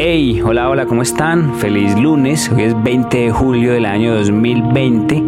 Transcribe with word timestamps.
Hey, 0.00 0.40
hola, 0.42 0.70
hola, 0.70 0.86
¿cómo 0.86 1.02
están? 1.02 1.56
Feliz 1.56 1.98
lunes, 1.98 2.52
hoy 2.52 2.62
es 2.62 2.82
20 2.84 3.18
de 3.18 3.30
julio 3.32 3.72
del 3.72 3.84
año 3.84 4.14
2020 4.14 5.24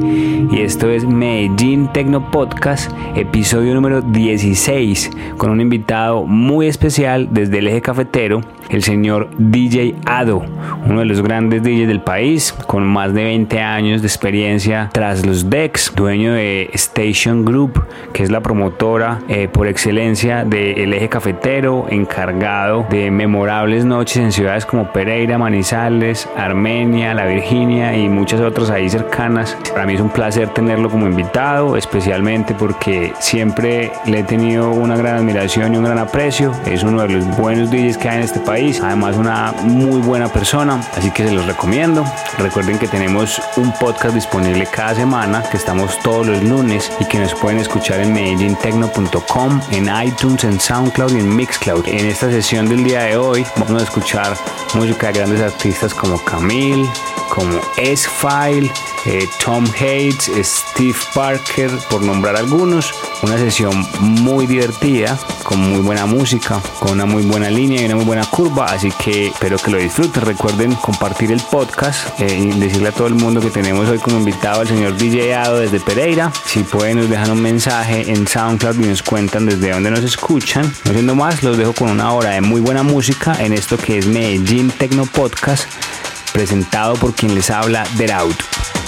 y 0.53 0.61
esto 0.61 0.89
es 0.89 1.05
Medellín 1.05 1.89
Tecno 1.93 2.31
Podcast, 2.31 2.89
episodio 3.17 3.75
número 3.75 4.01
16, 4.01 5.11
con 5.39 5.51
un 5.51 5.61
invitado 5.61 6.25
muy 6.25 6.69
especial 6.69 7.31
desde 7.33 7.59
el 7.59 7.67
eje 7.67 7.83
cafetero, 7.83 8.43
el 8.71 8.83
señor 8.83 9.29
DJ 9.39 9.95
Ado, 10.07 10.43
uno 10.87 11.01
de 11.01 11.07
los 11.07 11.23
grandes 11.23 11.63
DJs 11.63 11.89
del 11.89 12.01
país, 12.01 12.53
con 12.67 12.85
más 12.85 13.13
de 13.15 13.25
20 13.25 13.61
años 13.61 14.03
de 14.03 14.09
experiencia 14.09 14.91
tras 14.93 15.27
los 15.27 15.51
decks, 15.51 15.93
dueño 15.95 16.33
de 16.33 16.71
Station 16.73 17.45
Group, 17.45 17.85
que 18.13 18.23
es 18.23 18.31
la 18.31 18.41
promotora 18.41 19.21
eh, 19.29 19.49
por 19.49 19.67
excelencia 19.67 20.45
del 20.45 20.93
eje 20.93 21.09
cafetero, 21.09 21.87
encargado 21.91 22.87
de 22.91 23.11
memorables 23.11 23.85
noches 23.85 24.19
en 24.19 24.33
ciudades 24.33 24.67
como 24.67 24.93
Pereira, 24.93 25.39
Manizales, 25.39 26.29
Armenia, 26.37 27.15
La 27.15 27.27
Virginia 27.27 27.97
y 27.97 28.09
muchas 28.09 28.41
otras 28.41 28.71
ahí 28.71 28.89
cercanas. 28.89 29.57
Para 29.73 29.87
mí 29.87 29.95
es 29.95 30.01
un 30.01 30.11
placer 30.11 30.49
tenerlo 30.49 30.91
como 30.91 31.07
invitado, 31.07 31.77
especialmente 31.77 32.55
porque 32.55 33.13
siempre 33.19 33.93
le 34.07 34.21
he 34.21 34.25
tenido 34.25 34.71
una 34.71 34.97
gran 34.97 35.17
admiración 35.17 35.75
y 35.75 35.77
un 35.77 35.85
gran 35.85 35.99
aprecio. 35.99 36.53
Es 36.67 36.83
uno 36.83 37.03
de 37.03 37.09
los 37.09 37.37
buenos 37.37 37.71
DJs 37.71 37.99
que 37.99 38.09
hay 38.09 38.17
en 38.19 38.23
este 38.25 38.41
país, 38.41 38.60
además 38.69 39.17
una 39.17 39.53
muy 39.63 40.01
buena 40.01 40.29
persona, 40.29 40.81
así 40.95 41.11
que 41.11 41.27
se 41.27 41.33
los 41.33 41.47
recomiendo. 41.47 42.05
Recuerden 42.39 42.79
que 42.79 42.87
tenemos 42.87 43.41
un 43.57 43.73
podcast 43.73 44.15
disponible 44.15 44.67
cada 44.67 44.95
semana, 44.95 45.43
que 45.51 45.57
estamos 45.57 45.99
todos 46.01 46.27
los 46.27 46.43
lunes 46.43 46.93
y 47.01 47.07
que 47.07 47.19
nos 47.19 47.35
pueden 47.35 47.59
escuchar 47.59 48.01
en 48.01 48.13
medellintecno.com, 48.13 49.61
en 49.71 49.89
iTunes, 50.07 50.45
en 50.45 50.61
SoundCloud 50.61 51.17
y 51.17 51.21
en 51.21 51.35
Mixcloud. 51.35 51.89
En 51.89 52.07
esta 52.07 52.31
sesión 52.31 52.69
del 52.69 52.85
día 52.85 53.05
de 53.05 53.17
hoy 53.17 53.47
vamos 53.57 53.81
a 53.81 53.85
escuchar 53.85 54.37
música 54.75 55.07
de 55.07 55.21
grandes 55.21 55.41
artistas 55.41 55.95
como 55.95 56.23
Camille, 56.23 56.89
como 57.31 57.61
S-File, 57.79 58.71
eh, 59.07 59.27
Tom 59.43 59.65
Hates, 59.65 60.31
Steve 60.43 60.99
Parker, 61.15 61.71
por 61.89 62.03
nombrar 62.03 62.37
algunos. 62.37 62.93
Una 63.23 63.39
sesión 63.39 63.87
muy 64.01 64.47
divertida, 64.47 65.19
con 65.45 65.59
muy 65.61 65.81
buena 65.81 66.07
música, 66.07 66.61
con 66.79 66.93
una 66.93 67.07
muy 67.07 67.23
buena 67.23 67.49
línea 67.51 67.83
y 67.83 67.85
una 67.87 67.97
muy 67.97 68.05
buena 68.05 68.25
curva, 68.27 68.50
así 68.59 68.91
que 68.93 69.29
espero 69.29 69.57
que 69.59 69.71
lo 69.71 69.79
disfruten. 69.79 70.23
Recuerden 70.23 70.75
compartir 70.75 71.33
el 71.33 71.41
podcast 71.41 72.21
eh, 72.21 72.37
y 72.37 72.59
decirle 72.59 72.89
a 72.89 72.93
todo 72.93 73.07
el 73.07 73.15
mundo 73.15 73.41
que 73.41 73.51
tenemos 73.51 73.89
hoy 73.89 73.99
como 73.99 74.19
invitado 74.19 74.61
al 74.63 74.69
señor 74.69 74.97
DJ 74.97 75.37
desde 75.61 75.81
Pereira. 75.81 76.33
Si 76.45 76.63
pueden 76.63 76.99
nos 76.99 77.09
dejan 77.09 77.31
un 77.31 77.41
mensaje 77.41 78.11
en 78.11 78.27
SoundCloud 78.27 78.81
y 78.81 78.89
nos 78.89 79.03
cuentan 79.03 79.47
desde 79.47 79.71
dónde 79.71 79.91
nos 79.91 80.01
escuchan. 80.01 80.73
No 80.85 80.93
siendo 80.93 81.15
más, 81.15 81.43
los 81.43 81.57
dejo 81.57 81.73
con 81.73 81.91
una 81.91 82.13
hora 82.13 82.31
de 82.31 82.41
muy 82.41 82.61
buena 82.61 82.83
música 82.83 83.37
en 83.39 83.53
esto 83.53 83.77
que 83.77 83.99
es 83.99 84.07
Medellín 84.07 84.71
Tecno 84.71 85.07
Podcast 85.07 85.65
presentado 86.33 86.95
por 86.95 87.15
quien 87.15 87.35
les 87.35 87.51
habla, 87.51 87.87
Deraut. 87.97 88.80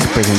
Tecno 0.00 0.34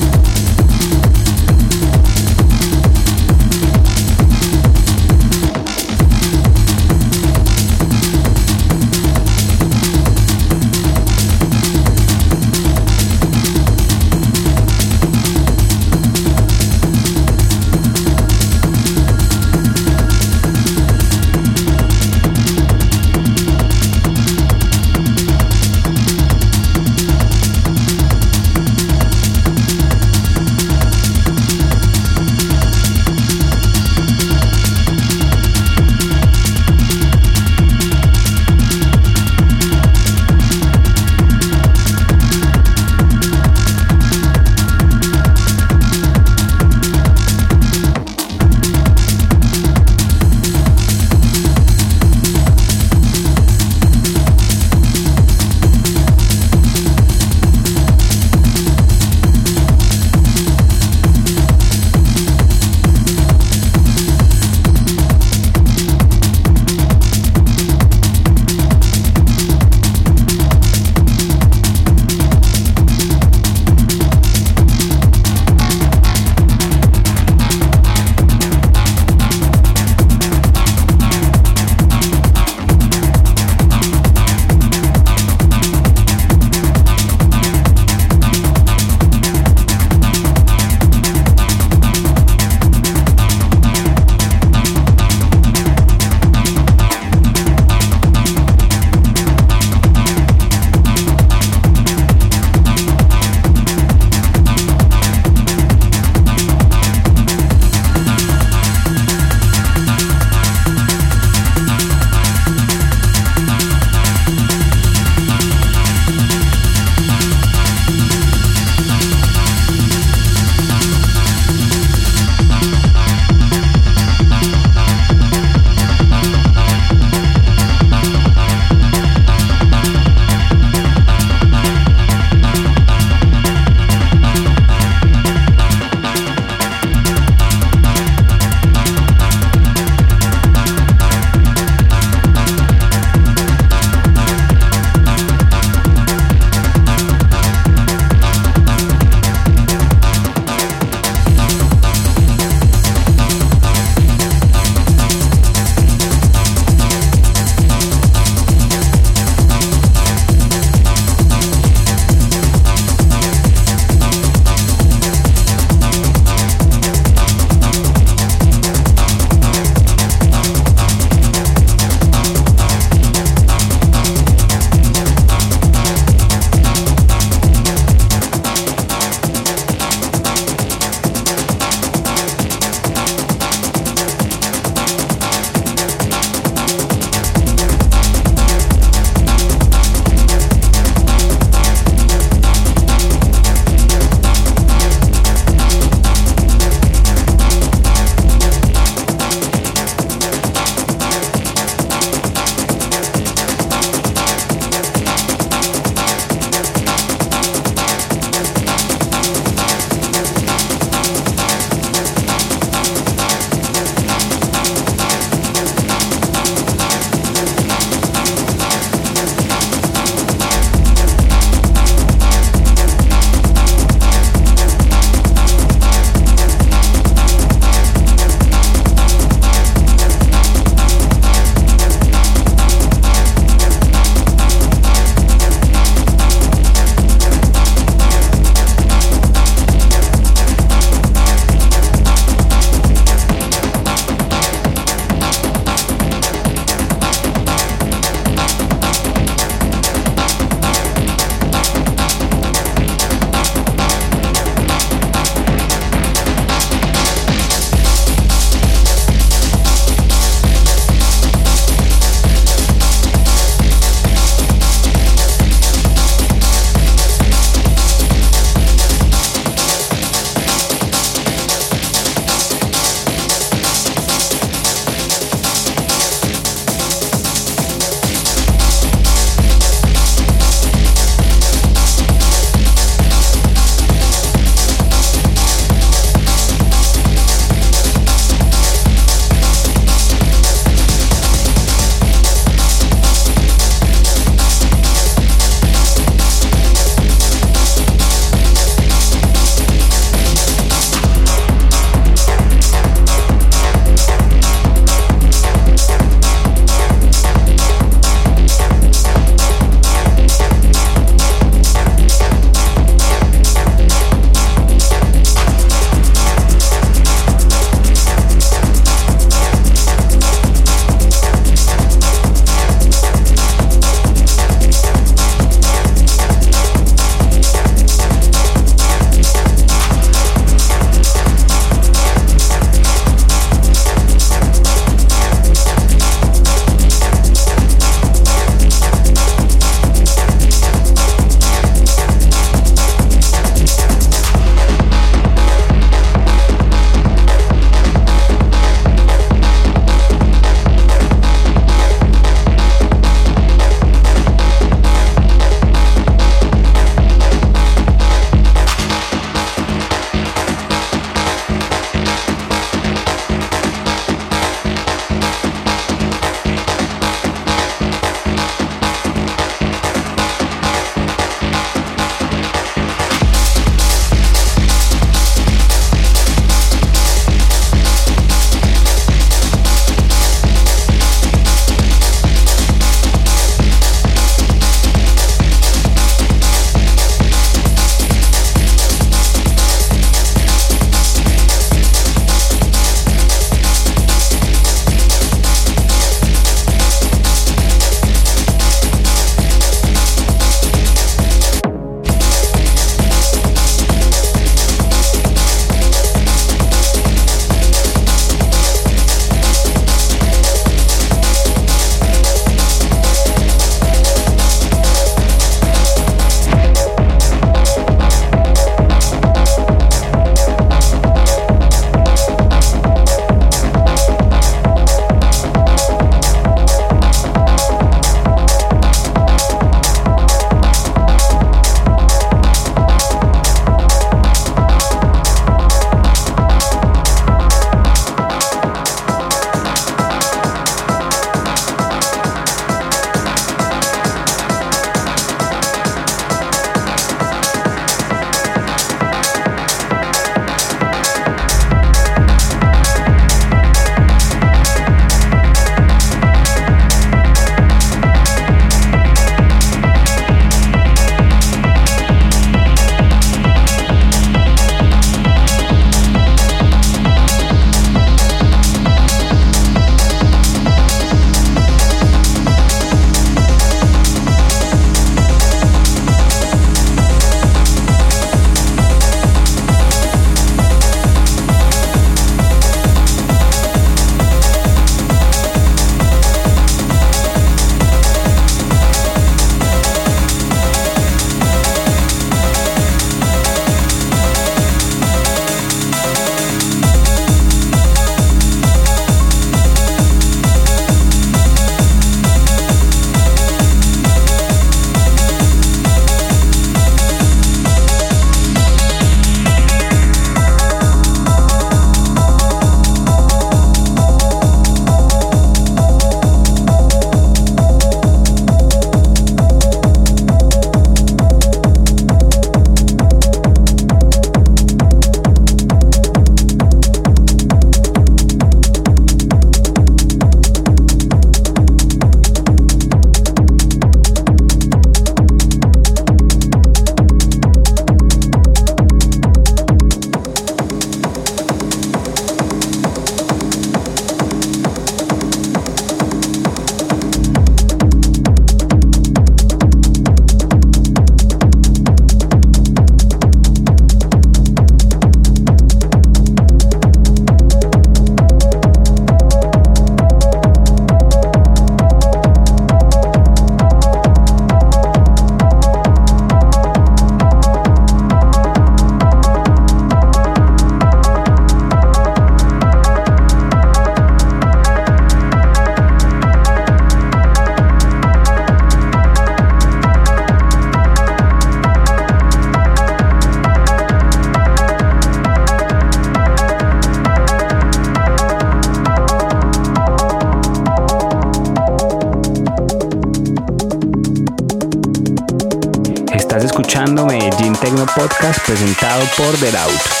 presentado 598.51 599.05
por 599.15 599.37
The 599.37 599.57
Out. 599.57 600.00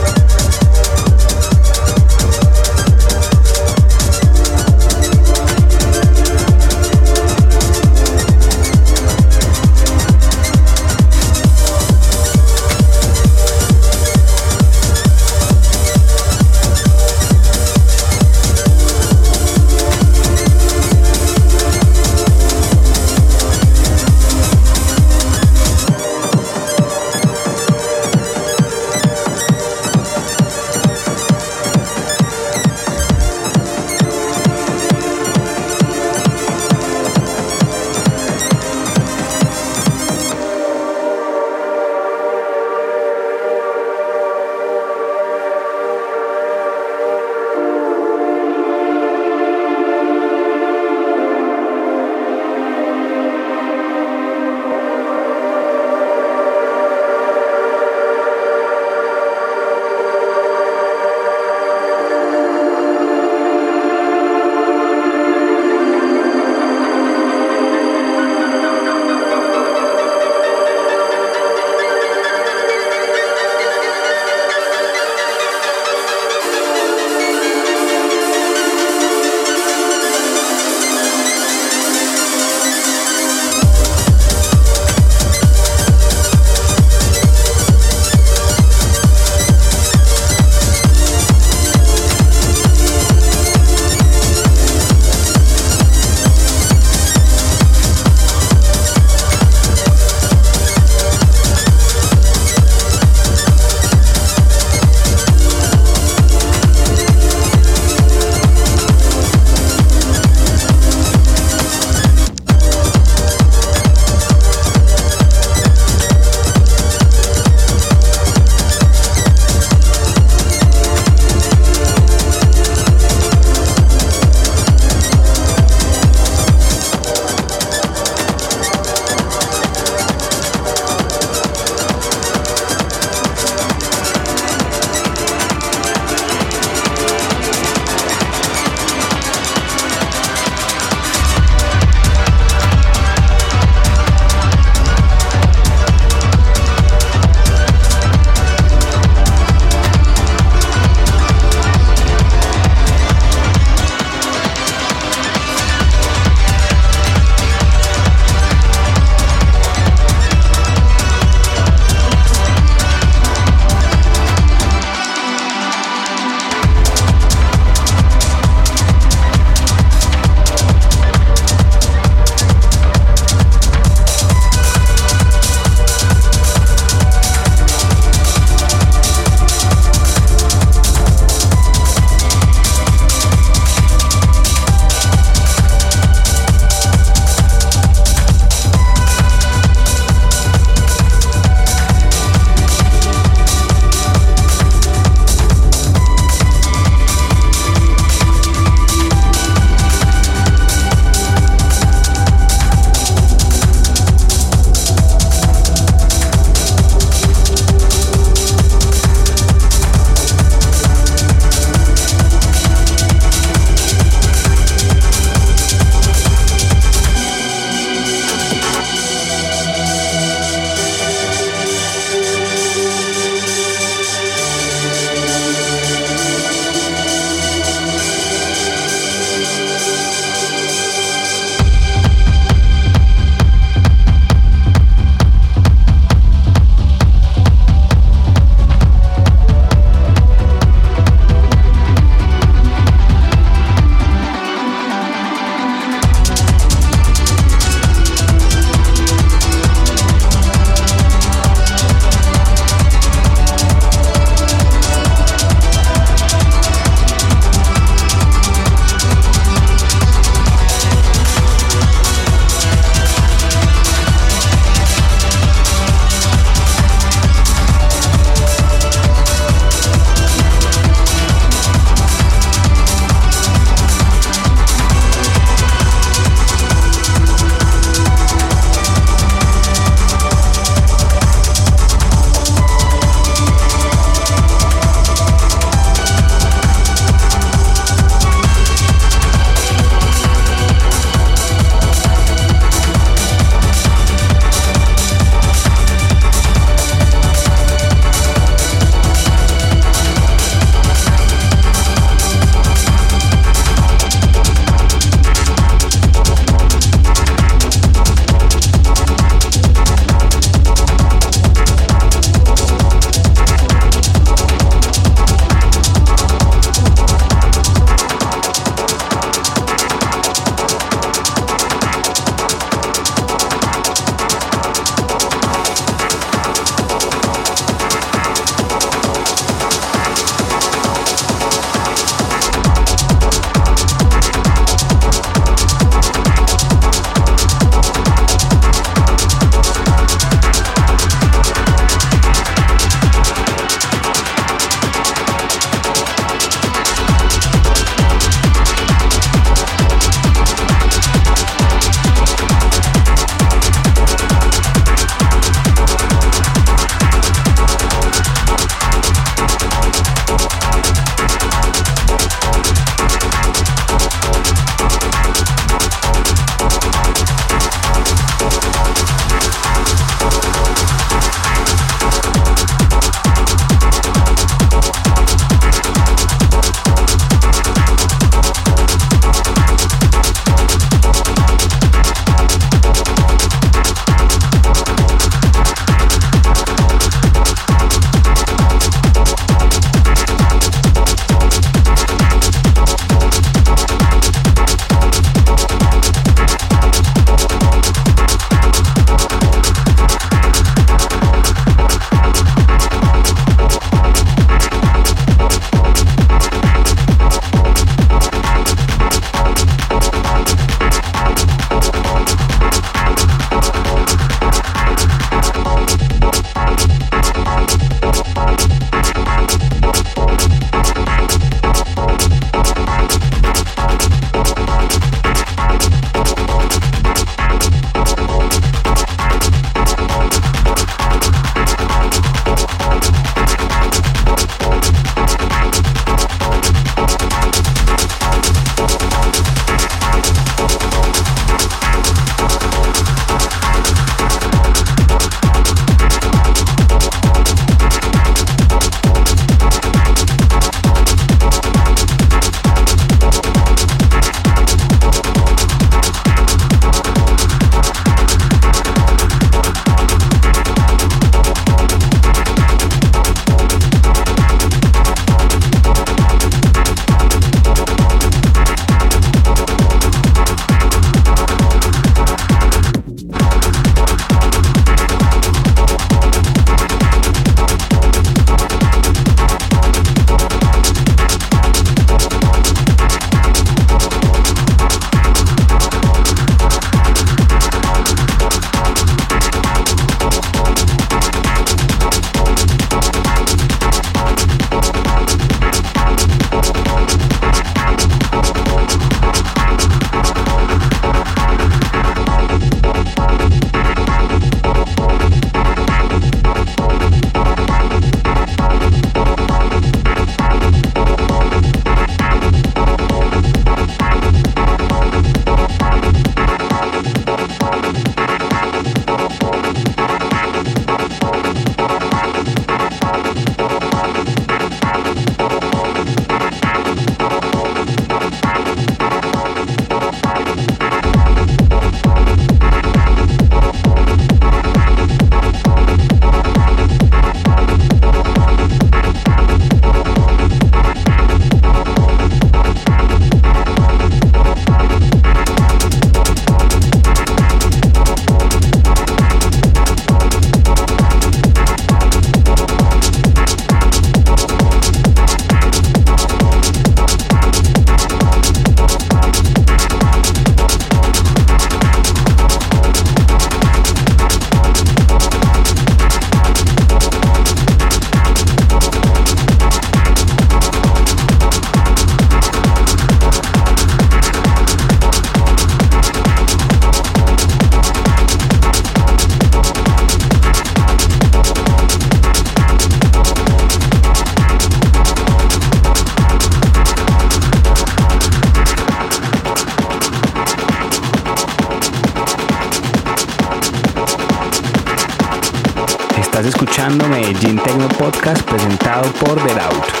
Podcast 598.11 598.43
presentado 598.43 599.09
por 599.13 599.35
The 599.35 599.53
Bueno, 599.53 600.00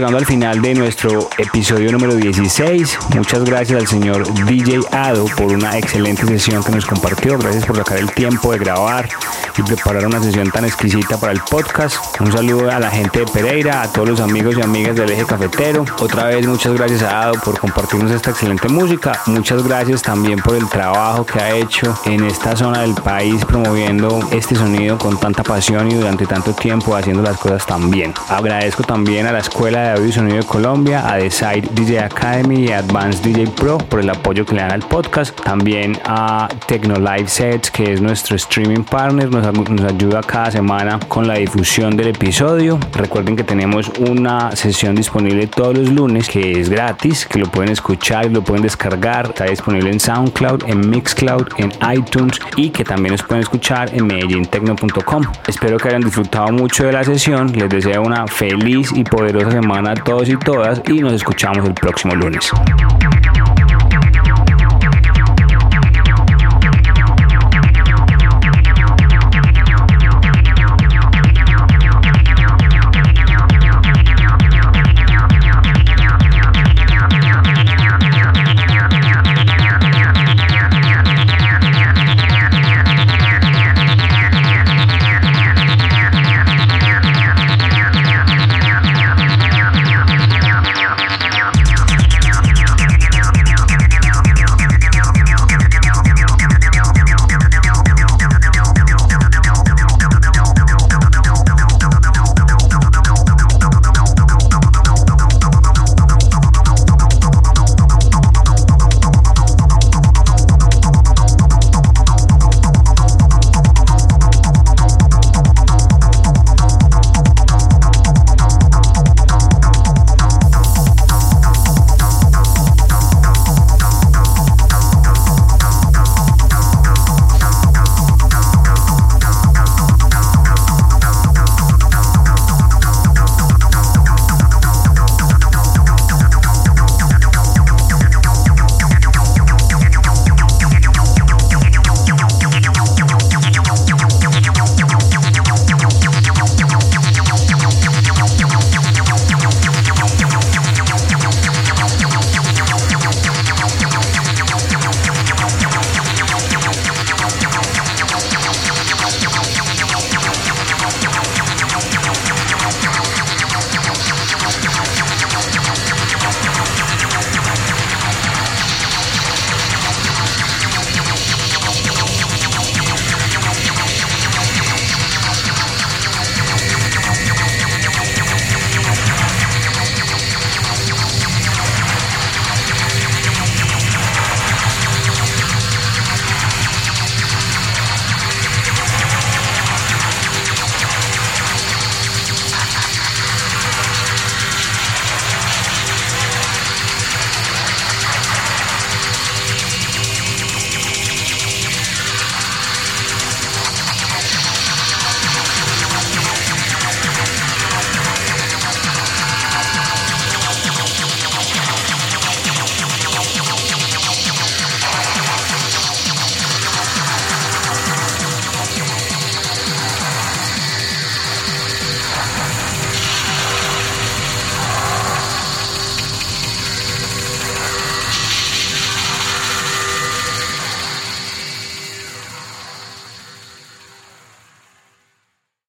llegando 0.00 0.16
al 0.16 0.24
final 0.24 0.62
de 0.62 0.72
nuestro 0.72 1.28
episodio 1.36 1.92
número 1.92 2.14
16. 2.14 2.98
Muchas 3.14 3.44
gracias 3.44 3.78
al 3.78 3.86
señor 3.86 4.32
DJ 4.46 4.80
Ado 4.92 5.26
por 5.36 5.52
una 5.52 5.76
excelente 5.76 6.24
sesión 6.24 6.64
que 6.64 6.72
nos 6.72 6.86
compartió. 6.86 7.36
Gracias 7.36 7.66
por 7.66 7.76
sacar 7.76 7.98
el 7.98 8.10
tiempo 8.10 8.50
de 8.50 8.60
grabar 8.60 9.10
y 9.60 9.62
preparar 9.62 10.06
una 10.06 10.20
sesión 10.22 10.50
tan 10.50 10.64
exquisita 10.64 11.18
para 11.18 11.32
el 11.32 11.40
podcast. 11.40 11.98
Un 12.20 12.32
saludo 12.32 12.70
a 12.70 12.78
la 12.78 12.90
gente 12.90 13.20
de 13.20 13.26
Pereira, 13.26 13.82
a 13.82 13.92
todos 13.92 14.08
los 14.08 14.20
amigos 14.20 14.56
y 14.56 14.62
amigas 14.62 14.96
del 14.96 15.10
eje 15.10 15.24
cafetero. 15.24 15.84
Otra 16.00 16.24
vez 16.24 16.46
muchas 16.46 16.72
gracias 16.74 17.02
a 17.02 17.22
Ado 17.22 17.34
por 17.44 17.58
compartirnos 17.58 18.10
esta 18.10 18.30
excelente 18.30 18.68
música. 18.68 19.12
Muchas 19.26 19.62
gracias 19.62 20.02
también 20.02 20.38
por 20.40 20.54
el 20.54 20.68
trabajo 20.68 21.26
que 21.26 21.38
ha 21.38 21.54
hecho 21.54 21.98
en 22.06 22.24
esta 22.24 22.56
zona 22.56 22.82
del 22.82 22.94
país 22.94 23.44
promoviendo 23.44 24.20
este 24.30 24.56
sonido 24.56 24.98
con 24.98 25.18
tanta 25.18 25.42
pasión 25.42 25.90
y 25.90 25.94
durante 25.94 26.26
tanto 26.26 26.52
tiempo 26.52 26.96
haciendo 26.96 27.22
las 27.22 27.36
cosas 27.36 27.66
tan 27.66 27.90
bien. 27.90 28.14
Agradezco 28.28 28.82
también 28.82 29.26
a 29.26 29.32
la 29.32 29.40
Escuela 29.40 29.82
de 29.82 29.90
Audio 29.90 30.06
y 30.06 30.12
Sonido 30.12 30.36
de 30.38 30.44
Colombia, 30.44 31.06
a 31.06 31.18
The 31.18 31.30
Side 31.30 31.68
DJ 31.72 32.00
Academy 32.00 32.64
y 32.64 32.72
Advanced 32.72 33.22
DJ 33.22 33.48
Pro 33.48 33.78
por 33.78 34.00
el 34.00 34.10
apoyo 34.10 34.46
que 34.46 34.54
le 34.54 34.62
dan 34.62 34.72
al 34.72 34.82
podcast. 34.82 35.38
También 35.40 35.98
a 36.04 36.48
Tecno 36.66 36.96
Live 36.96 37.28
Sets, 37.28 37.70
que 37.70 37.92
es 37.92 38.00
nuestro 38.00 38.36
streaming 38.36 38.84
partner, 38.84 39.30
nos, 39.30 39.49
nos 39.52 39.92
ayuda 39.92 40.22
cada 40.22 40.50
semana 40.50 40.98
con 41.08 41.26
la 41.26 41.34
difusión 41.34 41.96
del 41.96 42.08
episodio. 42.08 42.78
Recuerden 42.92 43.36
que 43.36 43.42
tenemos 43.42 43.90
una 43.98 44.54
sesión 44.54 44.94
disponible 44.94 45.46
todos 45.48 45.76
los 45.76 45.88
lunes 45.90 46.28
que 46.28 46.60
es 46.60 46.68
gratis, 46.68 47.26
que 47.26 47.38
lo 47.38 47.46
pueden 47.46 47.72
escuchar 47.72 48.26
y 48.26 48.28
lo 48.30 48.42
pueden 48.42 48.62
descargar. 48.62 49.26
Está 49.26 49.44
disponible 49.44 49.90
en 49.90 49.98
SoundCloud, 49.98 50.64
en 50.68 50.88
Mixcloud, 50.88 51.48
en 51.58 51.72
iTunes 51.92 52.38
y 52.56 52.70
que 52.70 52.84
también 52.84 53.12
nos 53.12 53.22
pueden 53.22 53.42
escuchar 53.42 53.92
en 53.92 54.06
medellintecno.com. 54.06 55.24
Espero 55.46 55.78
que 55.78 55.88
hayan 55.88 56.02
disfrutado 56.02 56.52
mucho 56.52 56.84
de 56.84 56.92
la 56.92 57.02
sesión. 57.02 57.52
Les 57.52 57.68
deseo 57.68 58.02
una 58.02 58.26
feliz 58.28 58.92
y 58.94 59.02
poderosa 59.04 59.50
semana 59.50 59.92
a 59.92 59.94
todos 59.94 60.28
y 60.28 60.36
todas 60.36 60.80
y 60.86 61.00
nos 61.00 61.12
escuchamos 61.12 61.66
el 61.66 61.74
próximo 61.74 62.14
lunes. 62.14 62.50